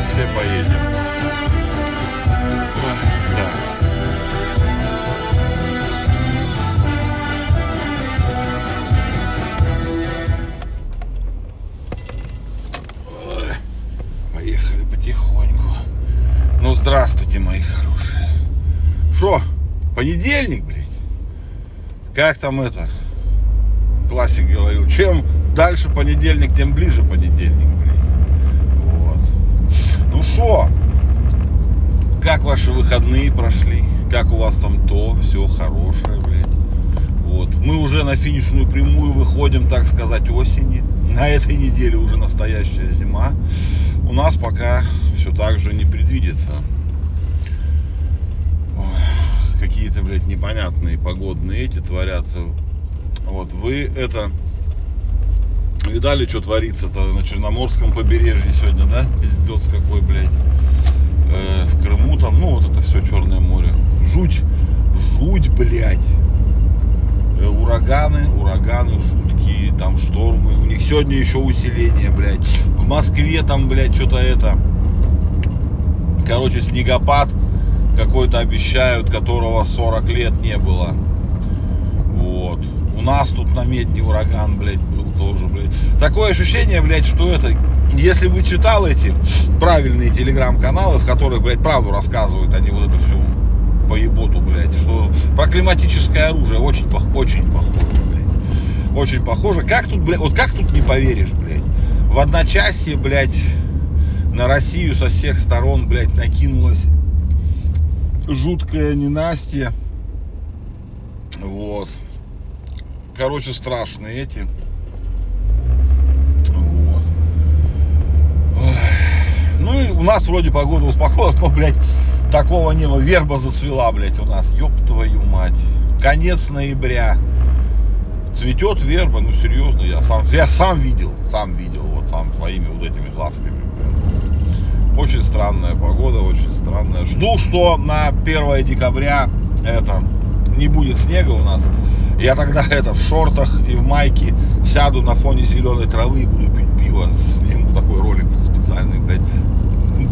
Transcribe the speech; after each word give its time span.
сейчас 0.00 0.12
все 0.12 0.26
поедем. 0.34 0.72
Да. 13.36 13.56
Поехали 14.34 14.84
потихоньку. 14.84 15.76
Ну, 16.60 16.74
здравствуйте, 16.74 17.38
мои 17.38 17.60
хорошие. 17.60 18.28
Шо, 19.12 19.40
понедельник, 19.94 20.64
блядь? 20.64 20.78
Как 22.14 22.38
там 22.38 22.60
это? 22.60 22.88
Классик 24.08 24.48
говорил, 24.48 24.86
чем 24.88 25.24
дальше 25.54 25.88
понедельник, 25.88 26.54
тем 26.54 26.74
ближе 26.74 27.02
понедельник. 27.02 27.79
Ну 30.30 30.36
шо, 30.36 30.68
как 32.22 32.42
ваши 32.42 32.70
выходные 32.72 33.32
прошли? 33.32 33.84
Как 34.10 34.30
у 34.32 34.36
вас 34.36 34.58
там 34.58 34.86
то, 34.86 35.16
все 35.16 35.46
хорошее, 35.46 36.20
блядь. 36.20 36.46
Вот. 37.24 37.54
Мы 37.56 37.76
уже 37.76 38.04
на 38.04 38.16
финишную 38.16 38.66
прямую 38.68 39.12
выходим, 39.12 39.66
так 39.66 39.86
сказать, 39.86 40.28
осени. 40.30 40.82
На 41.10 41.28
этой 41.28 41.56
неделе 41.56 41.96
уже 41.96 42.16
настоящая 42.16 42.88
зима. 42.92 43.32
У 44.08 44.12
нас 44.12 44.36
пока 44.36 44.84
все 45.16 45.32
так 45.32 45.58
же 45.58 45.72
не 45.72 45.84
предвидится. 45.84 46.52
Какие-то, 49.60 50.02
блядь, 50.02 50.26
непонятные 50.26 50.98
погодные 50.98 51.64
эти 51.64 51.78
творятся. 51.78 52.40
Вот 53.26 53.52
вы 53.52 53.90
это 53.96 54.30
видали, 55.88 56.26
что 56.26 56.40
творится-то 56.40 57.06
на 57.12 57.22
Черноморском 57.22 57.92
побережье 57.92 58.52
сегодня, 58.52 58.84
да? 58.84 59.06
Пиздец 59.20 59.68
какой, 59.68 60.00
блядь. 60.02 60.30
Э, 61.32 61.64
в 61.64 61.82
Крыму 61.82 62.18
там, 62.18 62.40
ну 62.40 62.50
вот 62.50 62.70
это 62.70 62.80
все 62.80 63.00
Черное 63.00 63.40
море. 63.40 63.74
Жуть, 64.12 64.40
жуть, 65.18 65.48
блядь. 65.50 65.98
Э, 67.40 67.46
ураганы, 67.46 68.28
ураганы 68.40 69.00
жуткие, 69.00 69.72
там 69.78 69.96
штормы. 69.96 70.54
У 70.58 70.66
них 70.66 70.82
сегодня 70.82 71.16
еще 71.16 71.38
усиление, 71.38 72.10
блядь. 72.10 72.46
В 72.76 72.86
Москве 72.86 73.42
там, 73.42 73.68
блядь, 73.68 73.94
что-то 73.94 74.18
это. 74.18 74.58
Короче, 76.26 76.60
снегопад 76.60 77.28
какой-то 77.96 78.38
обещают, 78.38 79.10
которого 79.10 79.64
40 79.64 80.08
лет 80.10 80.32
не 80.42 80.56
было. 80.58 80.94
У 83.00 83.02
нас 83.02 83.30
тут 83.30 83.54
на 83.54 83.64
медне 83.64 84.02
ураган, 84.02 84.58
блядь, 84.58 84.78
был 84.78 85.10
тоже, 85.16 85.46
блядь. 85.46 85.72
Такое 85.98 86.32
ощущение, 86.32 86.82
блядь, 86.82 87.06
что 87.06 87.32
это... 87.32 87.56
Если 87.94 88.28
бы 88.28 88.42
читал 88.42 88.86
эти 88.86 89.14
правильные 89.58 90.10
телеграм-каналы, 90.10 90.98
в 90.98 91.06
которых, 91.06 91.40
блядь, 91.42 91.60
правду 91.60 91.92
рассказывают, 91.92 92.54
они 92.54 92.68
вот 92.68 92.90
это 92.90 92.98
всю 92.98 93.24
поеботу, 93.88 94.42
блядь, 94.42 94.74
что 94.74 95.10
про 95.34 95.48
климатическое 95.48 96.28
оружие 96.28 96.60
очень, 96.60 96.86
очень 97.14 97.50
похоже, 97.50 98.02
блядь. 98.12 98.94
Очень 98.94 99.24
похоже. 99.24 99.62
Как 99.62 99.88
тут, 99.88 100.00
блядь, 100.00 100.18
вот 100.18 100.34
как 100.34 100.52
тут 100.52 100.70
не 100.74 100.82
поверишь, 100.82 101.30
блядь. 101.30 101.64
В 102.04 102.18
одночасье, 102.18 102.98
блядь, 102.98 103.42
на 104.30 104.46
Россию 104.46 104.94
со 104.94 105.08
всех 105.08 105.38
сторон, 105.38 105.88
блядь, 105.88 106.14
накинулась 106.14 106.84
жуткое 108.28 108.94
ненастье. 108.94 109.72
Вот. 111.40 111.88
Короче, 113.20 113.52
страшные 113.52 114.22
эти. 114.22 114.46
Вот. 116.54 117.02
Ну 119.60 119.78
и 119.78 119.90
у 119.90 120.02
нас 120.02 120.26
вроде 120.26 120.50
погода 120.50 120.86
успокоилась, 120.86 121.34
но, 121.34 121.50
блядь, 121.50 121.76
такого 122.32 122.72
не 122.72 122.86
было. 122.86 122.98
Верба 122.98 123.36
зацвела, 123.36 123.92
блядь, 123.92 124.18
у 124.18 124.24
нас. 124.24 124.50
Ёб 124.56 124.72
твою 124.86 125.22
мать. 125.22 125.52
Конец 126.00 126.48
ноября. 126.48 127.18
Цветет 128.34 128.80
верба, 128.80 129.20
ну 129.20 129.32
серьезно, 129.32 129.82
я 129.82 130.00
сам, 130.00 130.24
я 130.32 130.46
сам 130.46 130.80
видел, 130.80 131.12
сам 131.30 131.54
видел, 131.56 131.82
вот 131.82 132.08
сам 132.08 132.32
своими 132.32 132.68
вот 132.68 132.82
этими 132.82 133.10
глазками. 133.14 133.60
Очень 134.96 135.24
странная 135.24 135.74
погода, 135.74 136.20
очень 136.20 136.54
странная. 136.54 137.04
Жду, 137.04 137.36
что 137.36 137.76
на 137.76 138.08
1 138.08 138.64
декабря 138.64 139.28
это 139.62 140.02
не 140.56 140.68
будет 140.68 140.96
снега 140.96 141.32
у 141.32 141.44
нас. 141.44 141.62
Я 142.20 142.34
тогда 142.34 142.62
это 142.70 142.92
в 142.92 143.00
шортах 143.00 143.58
и 143.66 143.74
в 143.74 143.82
майке 143.82 144.34
сяду 144.64 145.00
на 145.00 145.14
фоне 145.14 145.44
зеленой 145.44 145.86
травы 145.86 146.22
и 146.22 146.26
буду 146.26 146.50
пить 146.50 146.68
пиво. 146.78 147.08
Сниму 147.14 147.72
такой 147.72 147.98
ролик 148.00 148.26
специальный, 148.44 148.98
блядь. 148.98 149.22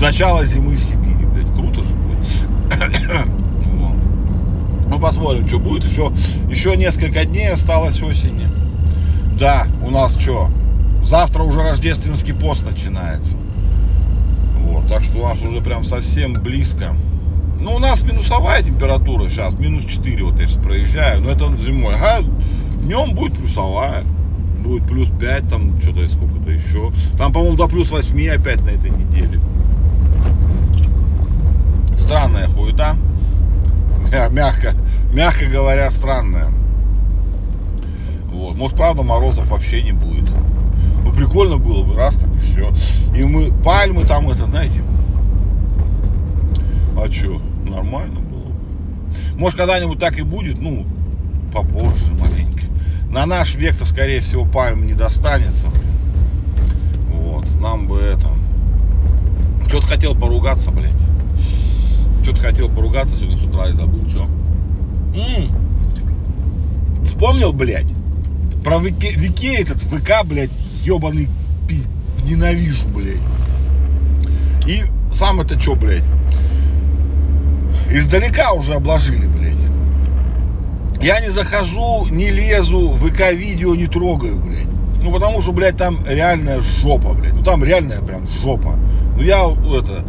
Начало 0.00 0.44
зимы 0.46 0.76
в 0.76 0.80
Сибири, 0.80 1.26
блядь. 1.26 1.52
Круто 1.54 1.82
же 1.82 1.94
будет. 1.94 3.28
Ну, 4.90 4.98
посмотрим, 4.98 5.46
что 5.46 5.58
будет. 5.58 5.84
Еще, 5.84 6.10
еще 6.48 6.74
несколько 6.74 7.26
дней 7.26 7.50
осталось 7.50 8.00
осени. 8.00 8.48
Да, 9.38 9.66
у 9.82 9.90
нас 9.90 10.16
что? 10.16 10.48
Завтра 11.02 11.42
уже 11.42 11.62
рождественский 11.62 12.32
пост 12.32 12.64
начинается. 12.64 13.34
Вот, 14.62 14.88
так 14.88 15.04
что 15.04 15.18
у 15.18 15.24
нас 15.28 15.38
уже 15.42 15.60
прям 15.60 15.84
совсем 15.84 16.32
близко. 16.32 16.96
Ну, 17.60 17.74
у 17.74 17.78
нас 17.78 18.02
минусовая 18.02 18.62
температура 18.62 19.28
сейчас, 19.28 19.54
минус 19.58 19.84
4, 19.84 20.24
вот 20.24 20.38
я 20.38 20.46
сейчас 20.46 20.62
проезжаю, 20.62 21.20
но 21.22 21.30
это 21.30 21.50
зимой. 21.56 21.94
А 22.00 22.20
днем 22.82 23.14
будет 23.14 23.36
плюсовая. 23.36 24.04
Будет 24.62 24.86
плюс 24.86 25.08
5, 25.18 25.48
там 25.48 25.80
что-то 25.80 26.08
сколько-то 26.08 26.50
еще. 26.50 26.92
Там, 27.16 27.32
по-моему, 27.32 27.56
до 27.56 27.68
плюс 27.68 27.90
8 27.90 28.28
опять 28.28 28.64
на 28.64 28.70
этой 28.70 28.90
неделе. 28.90 29.40
Странная 31.96 32.48
хуета. 32.48 32.96
Мя- 34.10 34.28
Мягко, 34.28 34.72
мягко 35.12 35.46
говоря, 35.46 35.90
странная. 35.90 36.48
Вот. 38.32 38.56
Может, 38.56 38.76
правда, 38.76 39.02
морозов 39.02 39.50
вообще 39.50 39.82
не 39.82 39.92
будет. 39.92 40.30
Ну, 41.04 41.12
прикольно 41.12 41.56
было 41.58 41.82
бы, 41.82 41.94
раз 41.96 42.14
так 42.14 42.34
и 42.34 42.38
все. 42.38 42.72
И 43.16 43.24
мы, 43.24 43.52
пальмы 43.64 44.04
там, 44.04 44.28
это, 44.30 44.46
знаете, 44.46 44.80
а 46.96 47.10
что, 47.12 47.40
нормально 47.78 48.20
было 48.20 48.44
бы. 48.44 48.54
Может, 49.36 49.58
когда-нибудь 49.58 49.98
так 49.98 50.18
и 50.18 50.22
будет, 50.22 50.60
ну, 50.60 50.86
попозже 51.52 52.12
маленько. 52.14 52.66
На 53.10 53.24
наш 53.24 53.54
век-то, 53.54 53.86
скорее 53.86 54.20
всего, 54.20 54.44
пальм 54.44 54.86
не 54.86 54.94
достанется. 54.94 55.68
Вот, 57.12 57.46
нам 57.60 57.86
бы 57.86 57.98
это... 57.98 58.28
Что-то 59.68 59.86
хотел 59.86 60.14
поругаться, 60.14 60.70
блядь. 60.70 60.92
Что-то 62.22 62.42
хотел 62.42 62.68
поругаться 62.68 63.16
сегодня 63.16 63.36
с 63.36 63.42
утра 63.42 63.68
и 63.68 63.72
забыл, 63.72 64.08
что. 64.08 64.26
Вспомнил, 67.04 67.52
блядь, 67.52 67.88
про 68.64 68.78
ВК, 68.78 69.04
ВК 69.04 69.44
этот, 69.44 69.78
ВК, 69.82 70.24
блядь, 70.24 70.50
ебаный 70.82 71.28
пиз... 71.68 71.86
Ненавижу, 72.24 72.88
блядь. 72.88 73.16
И 74.66 74.84
сам 75.12 75.40
это 75.40 75.58
что, 75.58 75.74
блядь? 75.76 76.04
Издалека 77.90 78.52
уже 78.52 78.74
обложили, 78.74 79.26
блядь. 79.26 79.54
Я 81.00 81.20
не 81.20 81.30
захожу, 81.30 82.06
не 82.10 82.30
лезу, 82.30 82.90
ВК-видео 82.94 83.74
не 83.74 83.86
трогаю, 83.86 84.36
блядь. 84.36 84.66
Ну, 85.02 85.12
потому 85.12 85.40
что, 85.40 85.52
блядь, 85.52 85.76
там 85.76 86.04
реальная 86.08 86.60
жопа, 86.60 87.14
блядь. 87.14 87.34
Ну, 87.34 87.42
там 87.42 87.62
реальная 87.62 88.00
прям 88.00 88.26
жопа. 88.26 88.76
Ну, 89.16 89.22
я 89.22 89.44
это... 89.44 90.04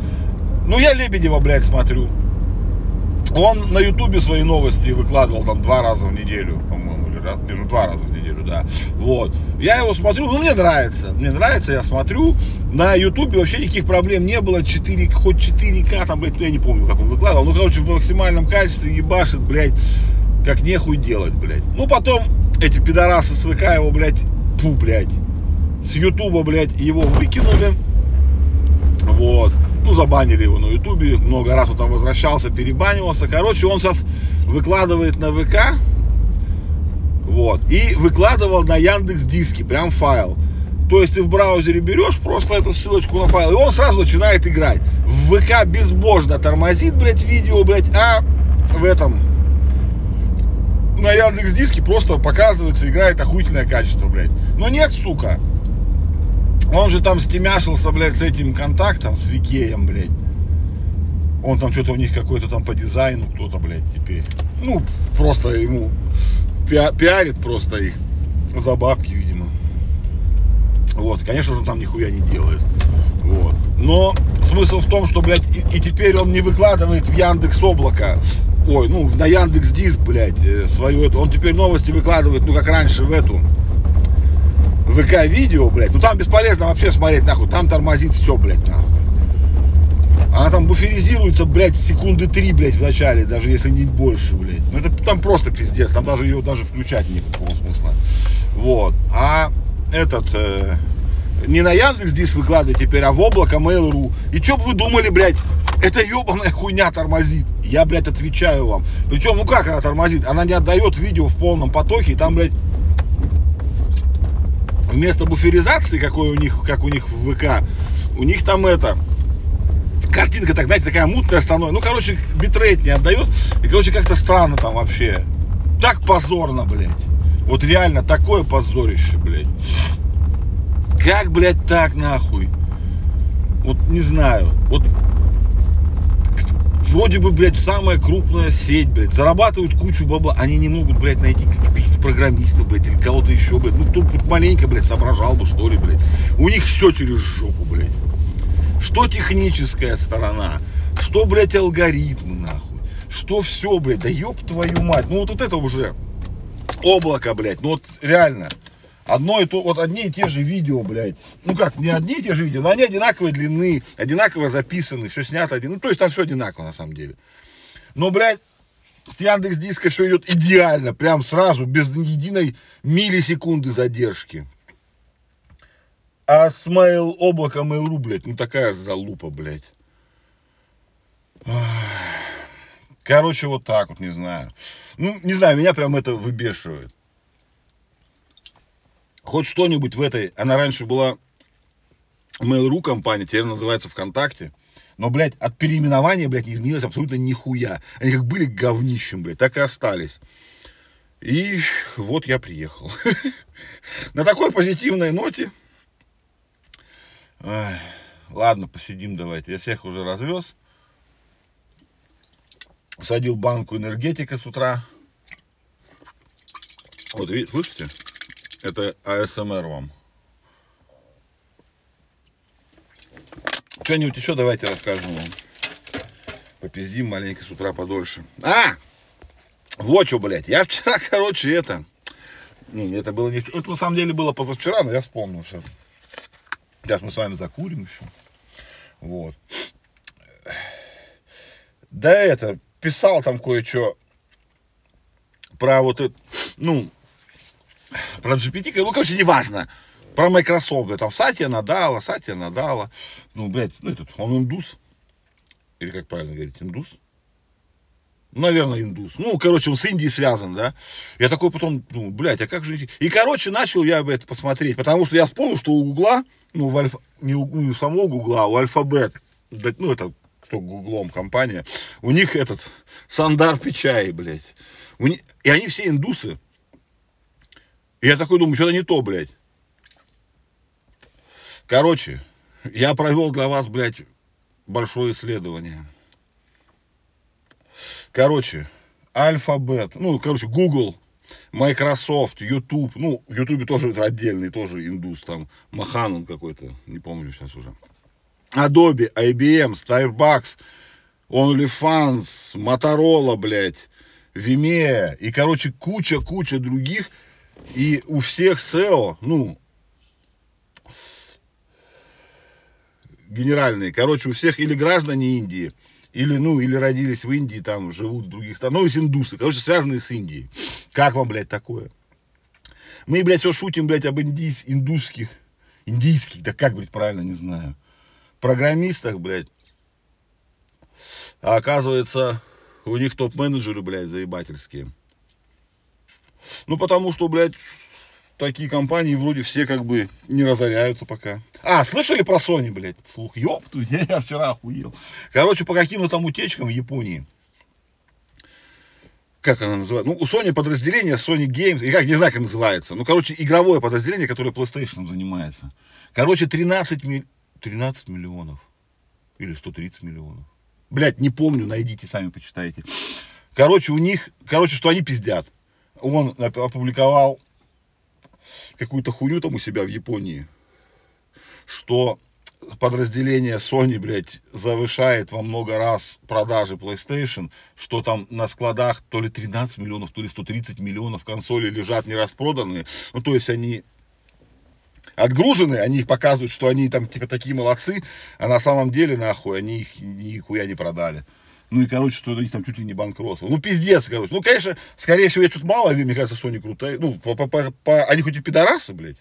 Ну, 0.67 0.79
я 0.79 0.93
Лебедева, 0.93 1.39
блядь, 1.39 1.63
смотрю. 1.63 2.09
Он 3.35 3.71
на 3.71 3.79
Ютубе 3.79 4.19
свои 4.19 4.43
новости 4.43 4.89
выкладывал 4.89 5.43
там 5.43 5.61
два 5.61 5.81
раза 5.83 6.05
в 6.05 6.13
неделю, 6.13 6.59
по-моему, 6.69 7.07
или 7.07 7.19
раз, 7.19 7.37
ну, 7.47 7.65
два 7.65 7.85
раза 7.87 7.99
в 7.99 8.09
неделю, 8.09 8.18
да. 8.49 8.65
Вот. 8.95 9.33
Я 9.59 9.77
его 9.77 9.93
смотрю, 9.93 10.31
ну, 10.31 10.39
мне 10.39 10.53
нравится. 10.53 11.13
Мне 11.13 11.31
нравится, 11.31 11.71
я 11.71 11.83
смотрю. 11.83 12.35
На 12.73 12.95
Ютубе 12.95 13.39
вообще 13.39 13.59
никаких 13.59 13.85
проблем 13.85 14.25
не 14.25 14.41
было. 14.41 14.63
4, 14.63 15.09
хоть 15.11 15.37
4К, 15.37 16.05
там, 16.05 16.19
блядь, 16.19 16.33
ну, 16.33 16.41
я 16.41 16.49
не 16.49 16.59
помню, 16.59 16.87
как 16.87 16.99
он 16.99 17.09
выкладывал. 17.09 17.45
Ну, 17.45 17.53
короче, 17.53 17.81
в 17.81 17.89
максимальном 17.89 18.47
качестве 18.47 18.95
ебашит, 18.95 19.39
блядь, 19.39 19.73
как 20.45 20.61
нехуй 20.61 20.97
делать, 20.97 21.33
блядь. 21.33 21.63
Ну, 21.75 21.87
потом 21.87 22.23
эти 22.61 22.79
пидорасы 22.79 23.35
с 23.35 23.45
ВК 23.45 23.61
его, 23.75 23.91
блядь, 23.91 24.21
фу, 24.59 24.73
блядь, 24.73 25.11
с 25.83 25.93
Ютуба, 25.93 26.43
блядь, 26.43 26.79
его 26.79 27.01
выкинули. 27.01 27.73
Вот. 29.03 29.53
Ну, 29.83 29.93
забанили 29.93 30.43
его 30.43 30.59
на 30.59 30.67
Ютубе. 30.67 31.17
Много 31.17 31.55
раз 31.55 31.69
он 31.69 31.77
там 31.77 31.91
возвращался, 31.91 32.49
перебанивался. 32.49 33.27
Короче, 33.27 33.67
он 33.67 33.79
сейчас 33.79 34.05
выкладывает 34.45 35.17
на 35.17 35.31
ВК. 35.31 35.75
Вот. 37.29 37.61
И 37.71 37.95
выкладывал 37.95 38.63
на 38.63 38.75
Яндекс 38.75 39.21
Диски. 39.21 39.63
Прям 39.63 39.91
файл. 39.91 40.35
То 40.89 41.01
есть 41.01 41.13
ты 41.13 41.21
в 41.21 41.27
браузере 41.27 41.79
берешь 41.79 42.17
просто 42.17 42.55
эту 42.55 42.73
ссылочку 42.73 43.19
на 43.19 43.27
файл, 43.27 43.51
и 43.51 43.53
он 43.53 43.71
сразу 43.71 43.99
начинает 43.99 44.47
играть. 44.47 44.81
В 45.05 45.35
ВК 45.35 45.63
безбожно 45.65 46.39
тормозит, 46.39 46.95
блядь, 46.95 47.23
видео, 47.23 47.63
блядь, 47.63 47.95
а 47.95 48.21
в 48.73 48.83
этом 48.83 49.21
на 50.97 51.11
Яндекс 51.11 51.53
Диске 51.53 51.83
просто 51.83 52.17
показывается, 52.17 52.89
играет 52.89 53.21
охуительное 53.21 53.65
качество, 53.65 54.07
блядь. 54.07 54.31
Но 54.57 54.67
нет, 54.67 54.91
сука. 54.91 55.39
Он 56.73 56.89
же 56.89 57.01
там 57.01 57.19
стемяшился, 57.19 57.91
блядь, 57.91 58.15
с 58.15 58.21
этим 58.23 58.55
контактом, 58.55 59.15
с 59.15 59.27
Викеем, 59.27 59.85
блядь. 59.85 60.09
Он 61.43 61.57
там 61.59 61.71
что-то 61.71 61.93
у 61.93 61.95
них 61.95 62.13
какой-то 62.13 62.49
там 62.49 62.63
по 62.63 62.73
дизайну 62.73 63.27
кто-то, 63.27 63.59
блядь, 63.59 63.85
теперь. 63.93 64.23
Ну, 64.61 64.81
просто 65.15 65.49
ему 65.49 65.89
пи- 66.69 66.95
пиарит 66.97 67.35
просто 67.41 67.77
их 67.77 67.93
за 68.55 68.75
бабки, 68.75 69.11
видимо. 69.11 69.47
Вот, 70.93 71.21
конечно 71.23 71.53
же, 71.53 71.59
он 71.59 71.65
там 71.65 71.79
нихуя 71.79 72.09
не 72.09 72.21
делает. 72.21 72.61
Вот. 73.23 73.55
Но 73.77 74.13
смысл 74.43 74.79
в 74.79 74.87
том, 74.87 75.07
что, 75.07 75.21
блядь, 75.21 75.43
и, 75.55 75.77
и 75.77 75.79
теперь 75.79 76.15
он 76.17 76.31
не 76.31 76.41
выкладывает 76.41 77.07
в 77.07 77.17
Яндекс 77.17 77.61
облако. 77.63 78.19
Ой, 78.67 78.87
ну, 78.87 79.09
на 79.15 79.25
Яндекс 79.25 79.71
Диск, 79.71 79.99
блядь, 79.99 80.43
э, 80.45 80.67
свою 80.67 81.03
эту. 81.03 81.19
Он 81.19 81.31
теперь 81.31 81.53
новости 81.53 81.91
выкладывает, 81.91 82.45
ну, 82.45 82.53
как 82.53 82.67
раньше, 82.67 83.03
в 83.03 83.11
эту. 83.11 83.39
ВК 84.89 85.25
видео, 85.25 85.69
блядь. 85.69 85.93
Ну, 85.93 85.99
там 85.99 86.17
бесполезно 86.17 86.67
вообще 86.67 86.91
смотреть, 86.91 87.23
нахуй. 87.23 87.47
Там 87.47 87.69
тормозит 87.69 88.13
все, 88.13 88.37
блядь, 88.37 88.67
нахуй. 88.67 88.98
Она 90.39 90.51
там 90.51 90.67
буферизируется, 90.67 91.43
блядь, 91.43 91.75
секунды 91.75 92.25
три, 92.25 92.53
блядь, 92.53 92.75
в 92.75 92.81
начале, 92.81 93.25
даже 93.25 93.49
если 93.51 93.69
не 93.69 93.83
больше, 93.83 94.35
блядь. 94.35 94.61
Ну, 94.71 94.79
это 94.79 94.89
там 94.89 95.19
просто 95.19 95.51
пиздец. 95.51 95.91
Там 95.91 96.05
даже 96.05 96.23
ее 96.23 96.41
даже 96.41 96.63
включать 96.63 97.09
никакого 97.09 97.53
смысла. 97.53 97.91
Вот. 98.55 98.93
А 99.13 99.51
этот... 99.91 100.33
Э, 100.33 100.77
не 101.45 101.61
на 101.61 101.73
Яндекс 101.73 102.13
Диск 102.13 102.35
выкладывать 102.35 102.79
теперь, 102.79 103.03
а 103.03 103.11
в 103.11 103.19
облако 103.19 103.57
Mail.ru. 103.57 104.13
И 104.31 104.41
что 104.41 104.55
бы 104.55 104.63
вы 104.63 104.75
думали, 104.75 105.09
блядь, 105.09 105.35
эта 105.83 106.01
ебаная 106.01 106.51
хуйня 106.51 106.89
тормозит. 106.89 107.45
Я, 107.61 107.83
блядь, 107.83 108.07
отвечаю 108.07 108.65
вам. 108.65 108.85
Причем, 109.09 109.35
ну 109.35 109.43
как 109.43 109.67
она 109.67 109.81
тормозит? 109.81 110.25
Она 110.25 110.45
не 110.45 110.53
отдает 110.53 110.97
видео 110.97 111.27
в 111.27 111.35
полном 111.35 111.69
потоке, 111.69 112.13
и 112.13 112.15
там, 112.15 112.35
блядь, 112.35 112.53
вместо 114.89 115.25
буферизации, 115.25 115.99
какой 115.99 116.29
у 116.29 116.35
них, 116.35 116.61
как 116.65 116.85
у 116.85 116.87
них 116.87 117.09
в 117.09 117.33
ВК, 117.33 117.61
у 118.17 118.23
них 118.23 118.45
там 118.45 118.65
это, 118.65 118.97
картинка, 120.19 120.53
так, 120.53 120.65
знаете, 120.65 120.85
такая 120.85 121.07
мутная 121.07 121.39
становится. 121.39 121.73
Ну, 121.73 121.79
короче, 121.79 122.19
битрейт 122.35 122.83
не 122.83 122.89
отдает. 122.89 123.27
И, 123.63 123.67
короче, 123.69 123.91
как-то 123.91 124.15
странно 124.15 124.57
там 124.57 124.73
вообще. 124.73 125.23
Так 125.81 126.01
позорно, 126.01 126.65
блядь. 126.65 126.89
Вот 127.45 127.63
реально 127.63 128.03
такое 128.03 128.43
позорище, 128.43 129.17
блядь. 129.17 129.47
Как, 131.01 131.31
блядь, 131.31 131.65
так 131.65 131.95
нахуй? 131.95 132.49
Вот 133.63 133.77
не 133.87 134.01
знаю. 134.01 134.49
Вот 134.67 134.83
вроде 136.89 137.19
бы, 137.19 137.31
блядь, 137.31 137.57
самая 137.57 137.97
крупная 137.97 138.49
сеть, 138.49 138.89
блядь, 138.89 139.13
зарабатывают 139.13 139.79
кучу 139.79 140.05
бабла, 140.05 140.35
они 140.37 140.57
не 140.57 140.67
могут, 140.67 140.99
блядь, 140.99 141.21
найти 141.21 141.45
каких-то 141.45 142.01
программистов, 142.01 142.67
блядь, 142.67 142.87
или 142.87 142.97
кого-то 142.97 143.31
еще, 143.31 143.57
блядь, 143.57 143.75
ну, 143.75 143.85
кто 143.85 144.03
хоть 144.03 144.25
маленько, 144.25 144.67
блядь, 144.67 144.85
соображал 144.85 145.35
бы, 145.35 145.45
что 145.45 145.69
ли, 145.69 145.77
блядь. 145.77 146.01
У 146.37 146.49
них 146.49 146.63
все 146.63 146.91
через 146.91 147.19
жопу, 147.19 147.63
блядь. 147.63 147.95
Что 148.79 149.07
техническая 149.07 149.97
сторона, 149.97 150.61
что, 150.99 151.25
блядь, 151.25 151.55
алгоритмы, 151.55 152.35
нахуй, 152.35 152.79
что 153.09 153.41
все, 153.41 153.79
блядь, 153.79 153.99
да 153.99 154.09
ёб 154.09 154.39
твою 154.39 154.81
мать, 154.81 155.05
ну, 155.09 155.19
вот, 155.19 155.29
вот 155.29 155.41
это 155.41 155.57
уже 155.57 155.93
облако, 156.83 157.33
блядь, 157.33 157.61
ну, 157.61 157.69
вот 157.69 157.83
реально, 158.01 158.49
одно 159.05 159.41
и 159.41 159.45
то, 159.45 159.61
вот 159.61 159.79
одни 159.79 160.05
и 160.05 160.11
те 160.11 160.27
же 160.27 160.41
видео, 160.41 160.83
блядь. 160.83 161.15
Ну 161.43 161.55
как, 161.55 161.77
не 161.77 161.89
одни 161.89 162.19
и 162.19 162.23
те 162.23 162.33
же 162.33 162.45
видео, 162.45 162.61
но 162.61 162.69
они 162.69 162.83
одинаковой 162.83 163.31
длины, 163.31 163.83
одинаково 163.97 164.49
записаны, 164.49 165.07
все 165.07 165.23
снято 165.23 165.55
один. 165.55 165.73
Ну, 165.73 165.79
то 165.79 165.89
есть 165.89 165.99
там 165.99 166.09
все 166.09 166.23
одинаково 166.23 166.65
на 166.65 166.71
самом 166.71 166.93
деле. 166.93 167.15
Но, 167.95 168.11
блядь, 168.11 168.39
с 169.07 169.19
Яндекс 169.19 169.57
Диска 169.57 169.89
все 169.89 170.07
идет 170.07 170.29
идеально, 170.29 170.93
прям 170.93 171.21
сразу, 171.21 171.65
без 171.65 171.89
единой 171.95 172.55
миллисекунды 172.83 173.71
задержки. 173.71 174.47
А 176.31 176.51
с 176.51 176.67
Mail 176.67 177.15
облака 177.17 177.61
Mail.ru, 177.61 177.97
блядь, 177.97 178.27
ну 178.27 178.35
такая 178.35 178.73
залупа, 178.73 179.31
блядь. 179.31 179.73
Короче, 183.03 183.47
вот 183.47 183.63
так 183.63 183.89
вот, 183.89 183.99
не 183.99 184.09
знаю. 184.09 184.53
Ну, 184.97 185.19
не 185.23 185.33
знаю, 185.33 185.57
меня 185.57 185.73
прям 185.73 185.95
это 185.95 186.13
выбешивает 186.13 186.93
хоть 189.29 189.45
что-нибудь 189.45 189.93
в 189.95 190.01
этой, 190.01 190.33
она 190.35 190.57
раньше 190.57 190.85
была 190.85 191.17
Mail.ru 192.41 192.81
компания, 192.81 193.25
теперь 193.25 193.43
называется 193.43 193.87
ВКонтакте. 193.87 194.51
Но, 194.97 195.09
блядь, 195.09 195.35
от 195.39 195.57
переименования, 195.57 196.27
блядь, 196.27 196.47
не 196.47 196.55
изменилось 196.55 196.83
абсолютно 196.83 197.15
нихуя. 197.15 197.81
Они 197.99 198.11
как 198.11 198.25
были 198.25 198.45
говнищем, 198.45 199.23
блядь, 199.23 199.37
так 199.37 199.55
и 199.55 199.61
остались. 199.61 200.19
И 201.21 201.61
вот 201.95 202.25
я 202.25 202.39
приехал. 202.39 202.91
На 204.13 204.25
такой 204.25 204.51
позитивной 204.51 205.11
ноте. 205.11 205.51
Ладно, 207.41 208.67
посидим 208.67 209.15
давайте. 209.15 209.53
Я 209.53 209.57
всех 209.57 209.85
уже 209.85 210.03
развез. 210.03 210.55
Садил 213.01 213.35
банку 213.35 213.77
энергетика 213.77 214.37
с 214.37 214.45
утра. 214.45 214.83
Вот, 217.13 217.29
видите, 217.29 217.51
слышите? 217.51 217.87
Это 218.61 218.95
АСМР 219.03 219.65
вам. 219.65 219.91
Что-нибудь 223.83 224.17
еще 224.17 224.35
давайте 224.35 224.67
расскажем 224.67 225.11
вам. 225.11 225.25
Попиздим 226.59 227.07
маленько 227.07 227.43
с 227.43 227.49
утра 227.49 227.73
подольше. 227.73 228.25
А! 228.43 228.75
Вот 229.77 230.07
что, 230.07 230.19
блядь. 230.19 230.47
Я 230.47 230.63
вчера, 230.63 230.97
короче, 231.09 231.53
это... 231.55 231.85
Не, 232.67 232.93
это 232.97 233.13
было 233.13 233.29
не... 233.29 233.39
Это 233.39 233.69
на 233.69 233.77
самом 233.77 233.95
деле 233.95 234.13
было 234.13 234.33
позавчера, 234.33 234.83
но 234.83 234.91
я 234.91 235.01
вспомнил 235.01 235.43
сейчас. 235.43 235.63
Сейчас 236.89 237.03
мы 237.03 237.11
с 237.11 237.17
вами 237.17 237.35
закурим 237.35 237.83
еще. 237.83 238.03
Вот. 238.99 239.35
Да 241.91 242.11
это, 242.11 242.57
писал 242.81 243.21
там 243.21 243.37
кое-что 243.37 243.95
про 245.59 245.83
вот 245.83 246.01
это, 246.01 246.15
ну, 246.57 246.89
про 248.23 248.37
GPT, 248.37 248.71
ну, 248.77 248.91
короче, 248.91 249.15
неважно. 249.15 249.69
Про 250.15 250.31
Microsoft, 250.31 250.97
там 250.97 251.11
Сатья 251.11 251.47
Надала, 251.47 251.99
Сатья 251.99 252.33
Надала. 252.33 252.89
Ну, 253.35 253.49
блядь, 253.49 253.73
ну, 253.83 253.91
этот, 253.91 254.09
он 254.17 254.37
индус. 254.37 254.79
Или 255.77 255.91
как 255.91 256.07
правильно 256.07 256.33
говорить, 256.33 256.55
индус? 256.59 256.95
Наверное, 258.31 258.81
индус. 258.81 259.13
Ну, 259.17 259.37
короче, 259.39 259.71
он 259.71 259.75
с 259.75 259.85
Индией 259.85 260.11
связан, 260.11 260.53
да. 260.53 260.75
Я 261.17 261.29
такой 261.29 261.49
потом 261.49 261.81
думаю, 261.89 262.11
блядь, 262.11 262.41
а 262.41 262.47
как 262.47 262.63
же... 262.63 262.87
И, 262.99 263.09
короче, 263.09 263.49
начал 263.49 263.83
я 263.83 263.99
это 264.01 264.27
посмотреть, 264.27 264.77
потому 264.77 265.05
что 265.05 265.15
я 265.15 265.25
вспомнил, 265.25 265.57
что 265.57 265.71
у 265.71 265.83
Гугла, 265.83 266.23
ну, 266.53 266.69
в 266.69 266.77
альфа... 266.77 266.99
не 267.21 267.33
у, 267.33 267.43
у 267.43 267.73
самого 267.73 268.07
Гугла, 268.07 268.43
а 268.43 268.45
у 268.45 268.57
Альфабет, 268.57 269.13
ну, 269.49 269.91
это 269.91 270.13
кто 270.41 270.59
Гуглом 270.59 271.09
компания, 271.09 271.65
у 272.01 272.11
них 272.11 272.35
этот 272.35 272.67
Сандар 273.07 273.57
Пичай, 273.57 274.11
блядь. 274.11 274.55
У 274.99 275.07
них... 275.07 275.21
И 275.43 275.49
они 275.49 275.67
все 275.67 275.87
индусы. 275.87 276.39
И 278.01 278.07
я 278.07 278.15
такой 278.15 278.37
думаю, 278.37 278.55
что-то 278.55 278.71
не 278.71 278.83
то, 278.83 279.01
блядь. 279.01 279.29
Короче, 281.65 282.21
я 282.63 282.93
провел 282.93 283.31
для 283.31 283.47
вас, 283.47 283.67
блядь, 283.67 284.01
большое 284.67 285.13
исследование. 285.13 285.85
Короче, 288.11 288.69
Альфабет, 289.15 289.95
ну, 289.95 290.19
короче, 290.19 290.47
Google, 290.47 290.95
Microsoft, 291.51 292.41
YouTube, 292.41 292.95
ну, 292.95 293.23
в 293.27 293.33
YouTube 293.33 293.67
тоже 293.67 293.89
это 293.91 294.03
отдельный, 294.03 294.49
тоже 294.49 294.85
индус, 294.87 295.23
там, 295.23 295.47
Махан 295.71 296.13
он 296.13 296.25
какой-то, 296.25 296.75
не 296.87 296.99
помню 296.99 297.31
сейчас 297.31 297.55
уже. 297.55 297.73
Adobe, 298.55 299.13
IBM, 299.13 299.73
Starbucks, 299.73 300.57
OnlyFans, 301.29 302.55
Motorola, 302.55 303.37
блядь, 303.37 303.89
Vimeo. 304.33 305.15
И, 305.19 305.31
короче, 305.31 305.71
куча-куча 305.71 306.59
других– 306.59 307.09
и 307.75 308.03
у 308.07 308.19
всех 308.19 308.57
SEO, 308.57 309.17
ну, 309.21 309.59
генеральные, 313.29 313.93
короче, 313.93 314.29
у 314.29 314.33
всех 314.33 314.59
или 314.59 314.73
граждане 314.73 315.37
Индии, 315.37 315.73
или, 316.13 316.37
ну, 316.37 316.59
или 316.59 316.75
родились 316.75 317.23
в 317.23 317.31
Индии, 317.31 317.59
там, 317.59 317.91
живут 317.91 318.25
в 318.25 318.29
других 318.29 318.57
странах, 318.57 318.79
ну, 318.79 318.83
есть 318.85 318.97
индусы, 318.97 319.37
короче, 319.37 319.59
связанные 319.59 319.99
с 319.99 320.09
Индией. 320.11 320.49
Как 320.91 321.15
вам, 321.15 321.27
блядь, 321.27 321.49
такое? 321.49 321.89
Мы, 323.05 323.23
блядь, 323.23 323.39
все 323.39 323.51
шутим, 323.51 323.87
блядь, 323.87 324.05
об 324.05 324.19
индийс, 324.19 324.63
индусских, 324.65 325.29
индийских, 325.85 326.41
да 326.41 326.53
как, 326.53 326.73
блядь, 326.73 326.91
правильно, 326.91 327.21
не 327.21 327.33
знаю, 327.33 327.75
программистах, 328.39 329.19
блядь. 329.19 329.47
А 331.41 331.55
оказывается, 331.55 332.41
у 332.85 332.97
них 332.97 333.15
топ-менеджеры, 333.15 333.81
блядь, 333.81 334.09
заебательские. 334.09 334.91
Ну, 336.67 336.77
потому 336.77 337.11
что, 337.11 337.27
блядь, 337.27 337.53
такие 338.39 338.69
компании 338.69 339.13
вроде 339.15 339.43
все 339.43 339.67
как 339.67 339.85
бы 339.85 340.09
не 340.27 340.43
разоряются 340.43 341.05
пока. 341.05 341.41
А, 341.61 341.83
слышали 341.83 342.23
про 342.23 342.37
Sony, 342.37 342.71
блядь? 342.71 342.95
Слух, 343.03 343.37
ёпту, 343.37 343.81
я 343.89 344.19
вчера 344.19 344.51
охуел. 344.51 344.95
Короче, 345.31 345.65
по 345.65 345.75
каким-то 345.75 346.07
там 346.07 346.25
утечкам 346.25 346.67
в 346.67 346.71
Японии 346.71 347.25
как 349.41 349.61
она 349.61 349.77
называется? 349.77 350.11
Ну, 350.11 350.17
у 350.19 350.25
Sony 350.25 350.53
подразделение 350.53 351.15
Sony 351.15 351.47
Games, 351.47 351.83
и 351.83 351.91
как, 351.91 352.05
не 352.05 352.15
знаю, 352.15 352.31
как 352.31 352.41
называется. 352.41 352.95
Ну, 352.95 353.05
короче, 353.05 353.33
игровое 353.37 353.79
подразделение, 353.81 354.27
которое 354.27 354.51
PlayStation 354.51 355.07
занимается. 355.07 355.71
Короче, 356.13 356.45
13, 356.45 357.03
ми... 357.03 357.23
13 357.61 358.09
миллионов. 358.09 358.59
Или 359.37 359.53
130 359.53 360.03
миллионов. 360.03 360.43
Блять, 360.89 361.19
не 361.19 361.29
помню, 361.29 361.65
найдите, 361.65 362.07
сами 362.07 362.29
почитайте. 362.29 362.83
Короче, 363.53 363.93
у 363.93 363.97
них, 363.97 364.29
короче, 364.45 364.75
что 364.75 364.89
они 364.89 365.01
пиздят. 365.01 365.47
Он 366.01 366.35
опубликовал 366.37 367.39
какую-то 368.77 369.11
хуйню 369.11 369.41
там 369.41 369.55
у 369.55 369.59
себя 369.59 369.83
в 369.83 369.87
Японии, 369.87 370.47
что 371.65 372.19
подразделение 372.79 373.57
Sony, 373.57 373.99
блядь, 373.99 374.41
завышает 374.51 375.31
во 375.31 375.41
много 375.41 375.77
раз 375.77 376.19
продажи 376.27 376.75
PlayStation, 376.75 377.51
что 377.75 378.01
там 378.01 378.27
на 378.29 378.47
складах 378.47 379.01
то 379.09 379.21
ли 379.21 379.29
13 379.29 379.77
миллионов, 379.77 380.11
то 380.11 380.21
ли 380.21 380.27
130 380.27 380.79
миллионов 380.79 381.23
консолей 381.23 381.69
лежат 381.69 382.05
не 382.05 382.15
распроданные. 382.15 382.85
Ну, 383.13 383.21
то 383.21 383.33
есть 383.33 383.49
они 383.49 383.83
отгружены, 385.15 385.75
они 385.75 385.99
их 385.99 386.07
показывают, 386.07 386.51
что 386.51 386.67
они 386.67 386.89
там 386.89 387.07
типа 387.07 387.27
такие 387.27 387.55
молодцы, 387.55 388.03
а 388.37 388.47
на 388.47 388.59
самом 388.59 388.91
деле, 388.91 389.17
нахуй, 389.17 389.57
они 389.57 389.81
их 389.81 389.99
нихуя 389.99 390.65
не 390.65 390.75
продали. 390.75 391.25
Ну 391.69 391.81
и, 391.81 391.85
короче, 391.85 392.15
что 392.15 392.31
у 392.31 392.39
них 392.39 392.51
там 392.51 392.63
чуть 392.63 392.77
ли 392.79 392.85
не 392.85 392.93
банкротство. 392.93 393.47
Ну, 393.47 393.59
пиздец, 393.59 394.09
короче. 394.09 394.33
Ну, 394.33 394.41
конечно, 394.41 394.75
скорее 394.97 395.29
всего, 395.29 395.43
я 395.43 395.49
что-то 395.49 395.67
мало 395.67 395.91
верю, 395.91 396.05
мне 396.05 396.15
кажется, 396.15 396.47
Sony 396.47 396.59
крутая. 396.59 396.97
Ну, 396.99 397.13
по, 397.15 397.35
по, 397.35 397.47
по, 397.47 398.05
они 398.05 398.21
хоть 398.21 398.37
и 398.37 398.41
пидорасы, 398.41 398.93
блядь, 398.93 399.17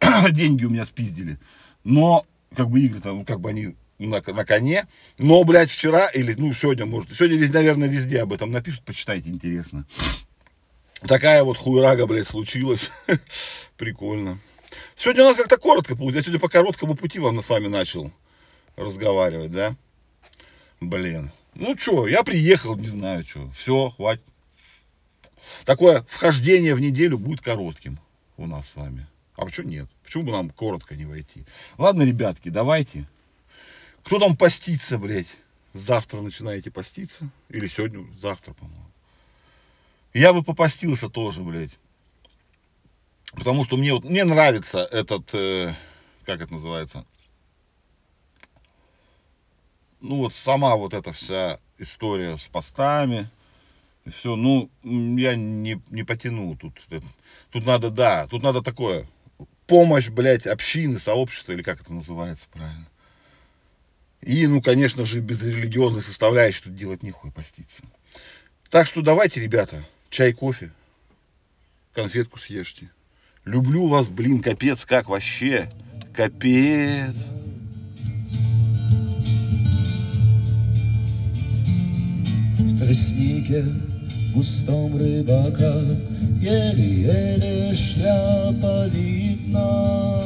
деньги 0.30 0.64
у 0.64 0.70
меня 0.70 0.84
спиздили. 0.84 1.38
Но 1.82 2.26
как 2.56 2.70
бы 2.70 2.80
игры 2.80 3.00
там, 3.00 3.18
ну, 3.18 3.24
как 3.24 3.40
бы 3.40 3.50
они 3.50 3.74
на, 3.98 4.22
на 4.26 4.44
коне. 4.44 4.86
Но, 5.18 5.44
блядь, 5.44 5.70
вчера 5.70 6.08
или, 6.08 6.34
ну, 6.38 6.52
сегодня, 6.52 6.86
может, 6.86 7.14
сегодня, 7.14 7.36
здесь, 7.36 7.52
наверное, 7.52 7.88
везде 7.88 8.22
об 8.22 8.32
этом 8.32 8.50
напишут, 8.50 8.82
почитайте, 8.84 9.28
интересно. 9.28 9.86
Такая 11.06 11.44
вот 11.44 11.58
хуйрага, 11.58 12.06
блядь, 12.06 12.26
случилась. 12.26 12.90
Прикольно. 13.76 14.40
Сегодня 14.96 15.24
у 15.24 15.28
нас 15.28 15.36
как-то 15.36 15.58
коротко 15.58 15.96
получилось. 15.96 16.16
Я 16.16 16.22
сегодня 16.22 16.40
по 16.40 16.48
короткому 16.48 16.94
пути 16.94 17.18
вам 17.18 17.42
с 17.42 17.48
вами 17.50 17.66
начал 17.66 18.10
разговаривать, 18.76 19.52
да? 19.52 19.76
Блин. 20.80 21.30
Ну 21.54 21.76
что, 21.78 22.06
я 22.08 22.24
приехал, 22.24 22.76
не 22.76 22.86
знаю 22.86 23.24
что. 23.24 23.50
Все, 23.52 23.90
хватит. 23.90 24.24
Такое 25.64 26.02
вхождение 26.08 26.74
в 26.74 26.80
неделю 26.80 27.18
будет 27.18 27.40
коротким 27.40 28.00
у 28.36 28.46
нас 28.46 28.70
с 28.70 28.76
вами. 28.76 29.06
А 29.36 29.44
почему 29.44 29.68
нет? 29.68 29.88
Почему 30.02 30.24
бы 30.24 30.32
нам 30.32 30.50
коротко 30.50 30.96
не 30.96 31.04
войти? 31.04 31.44
Ладно, 31.78 32.02
ребятки, 32.02 32.48
давайте. 32.48 33.08
Кто 34.02 34.18
там 34.18 34.36
постится, 34.36 34.98
блядь? 34.98 35.28
Завтра 35.72 36.20
начинаете 36.20 36.70
поститься? 36.70 37.28
Или 37.48 37.68
сегодня? 37.68 38.06
Завтра, 38.16 38.52
по-моему. 38.52 38.84
Я 40.12 40.32
бы 40.32 40.42
попостился 40.42 41.08
тоже, 41.08 41.42
блядь. 41.42 41.78
Потому 43.32 43.64
что 43.64 43.76
мне 43.76 43.92
вот, 43.92 44.04
мне 44.04 44.24
нравится 44.24 44.78
этот, 44.92 45.34
э, 45.34 45.74
как 46.24 46.40
это 46.40 46.52
называется? 46.52 47.04
Ну 50.04 50.16
вот 50.16 50.34
сама 50.34 50.76
вот 50.76 50.92
эта 50.92 51.14
вся 51.14 51.58
история 51.78 52.36
с 52.36 52.46
постами, 52.46 53.30
и 54.04 54.10
все, 54.10 54.36
ну, 54.36 54.68
я 54.82 55.34
не, 55.34 55.80
не 55.88 56.02
потяну 56.02 56.54
тут. 56.56 56.78
Тут 57.48 57.64
надо, 57.64 57.90
да, 57.90 58.26
тут 58.26 58.42
надо 58.42 58.60
такое, 58.60 59.06
помощь, 59.66 60.10
блядь, 60.10 60.46
общины, 60.46 60.98
сообщества, 60.98 61.52
или 61.52 61.62
как 61.62 61.80
это 61.80 61.90
называется 61.90 62.46
правильно. 62.52 62.86
И, 64.20 64.46
ну, 64.46 64.60
конечно 64.60 65.06
же, 65.06 65.20
без 65.20 65.42
религиозной 65.42 66.02
составляющей 66.02 66.64
тут 66.64 66.74
делать 66.74 67.02
нехуй 67.02 67.32
поститься. 67.32 67.82
Так 68.68 68.86
что 68.86 69.00
давайте, 69.00 69.40
ребята, 69.40 69.88
чай, 70.10 70.34
кофе, 70.34 70.70
конфетку 71.94 72.38
съешьте. 72.38 72.90
Люблю 73.46 73.86
вас, 73.86 74.10
блин, 74.10 74.42
капец, 74.42 74.84
как 74.84 75.08
вообще. 75.08 75.70
Капец. 76.14 77.14
Тростнике 82.84 83.64
густом 84.34 84.96
рыбака 84.96 85.74
Еле-еле 86.40 87.74
шляпа 87.74 88.86
видна 88.88 90.24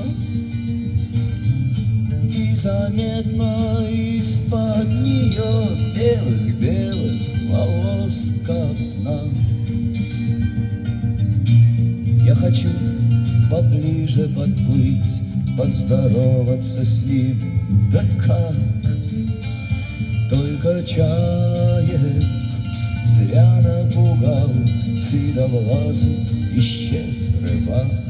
И 2.25 2.57
заметно 2.57 3.87
из-под 3.91 4.88
нее 4.88 5.69
Белых-белых 5.95 7.23
волос 7.50 8.33
копна 8.47 9.21
Я 12.25 12.35
хочу 12.35 12.71
поближе 13.50 14.29
подплыть 14.31 15.21
Поздороваться 15.57 16.85
с 16.85 17.05
ним, 17.05 17.91
да 17.93 18.03
как? 18.25 18.55
Только 20.31 20.85
чаек 20.85 21.28
Зря 23.29 23.61
напугал 23.61 24.51
седовласый 24.97 26.17
исчез 26.55 27.35
рыбак 27.43 28.08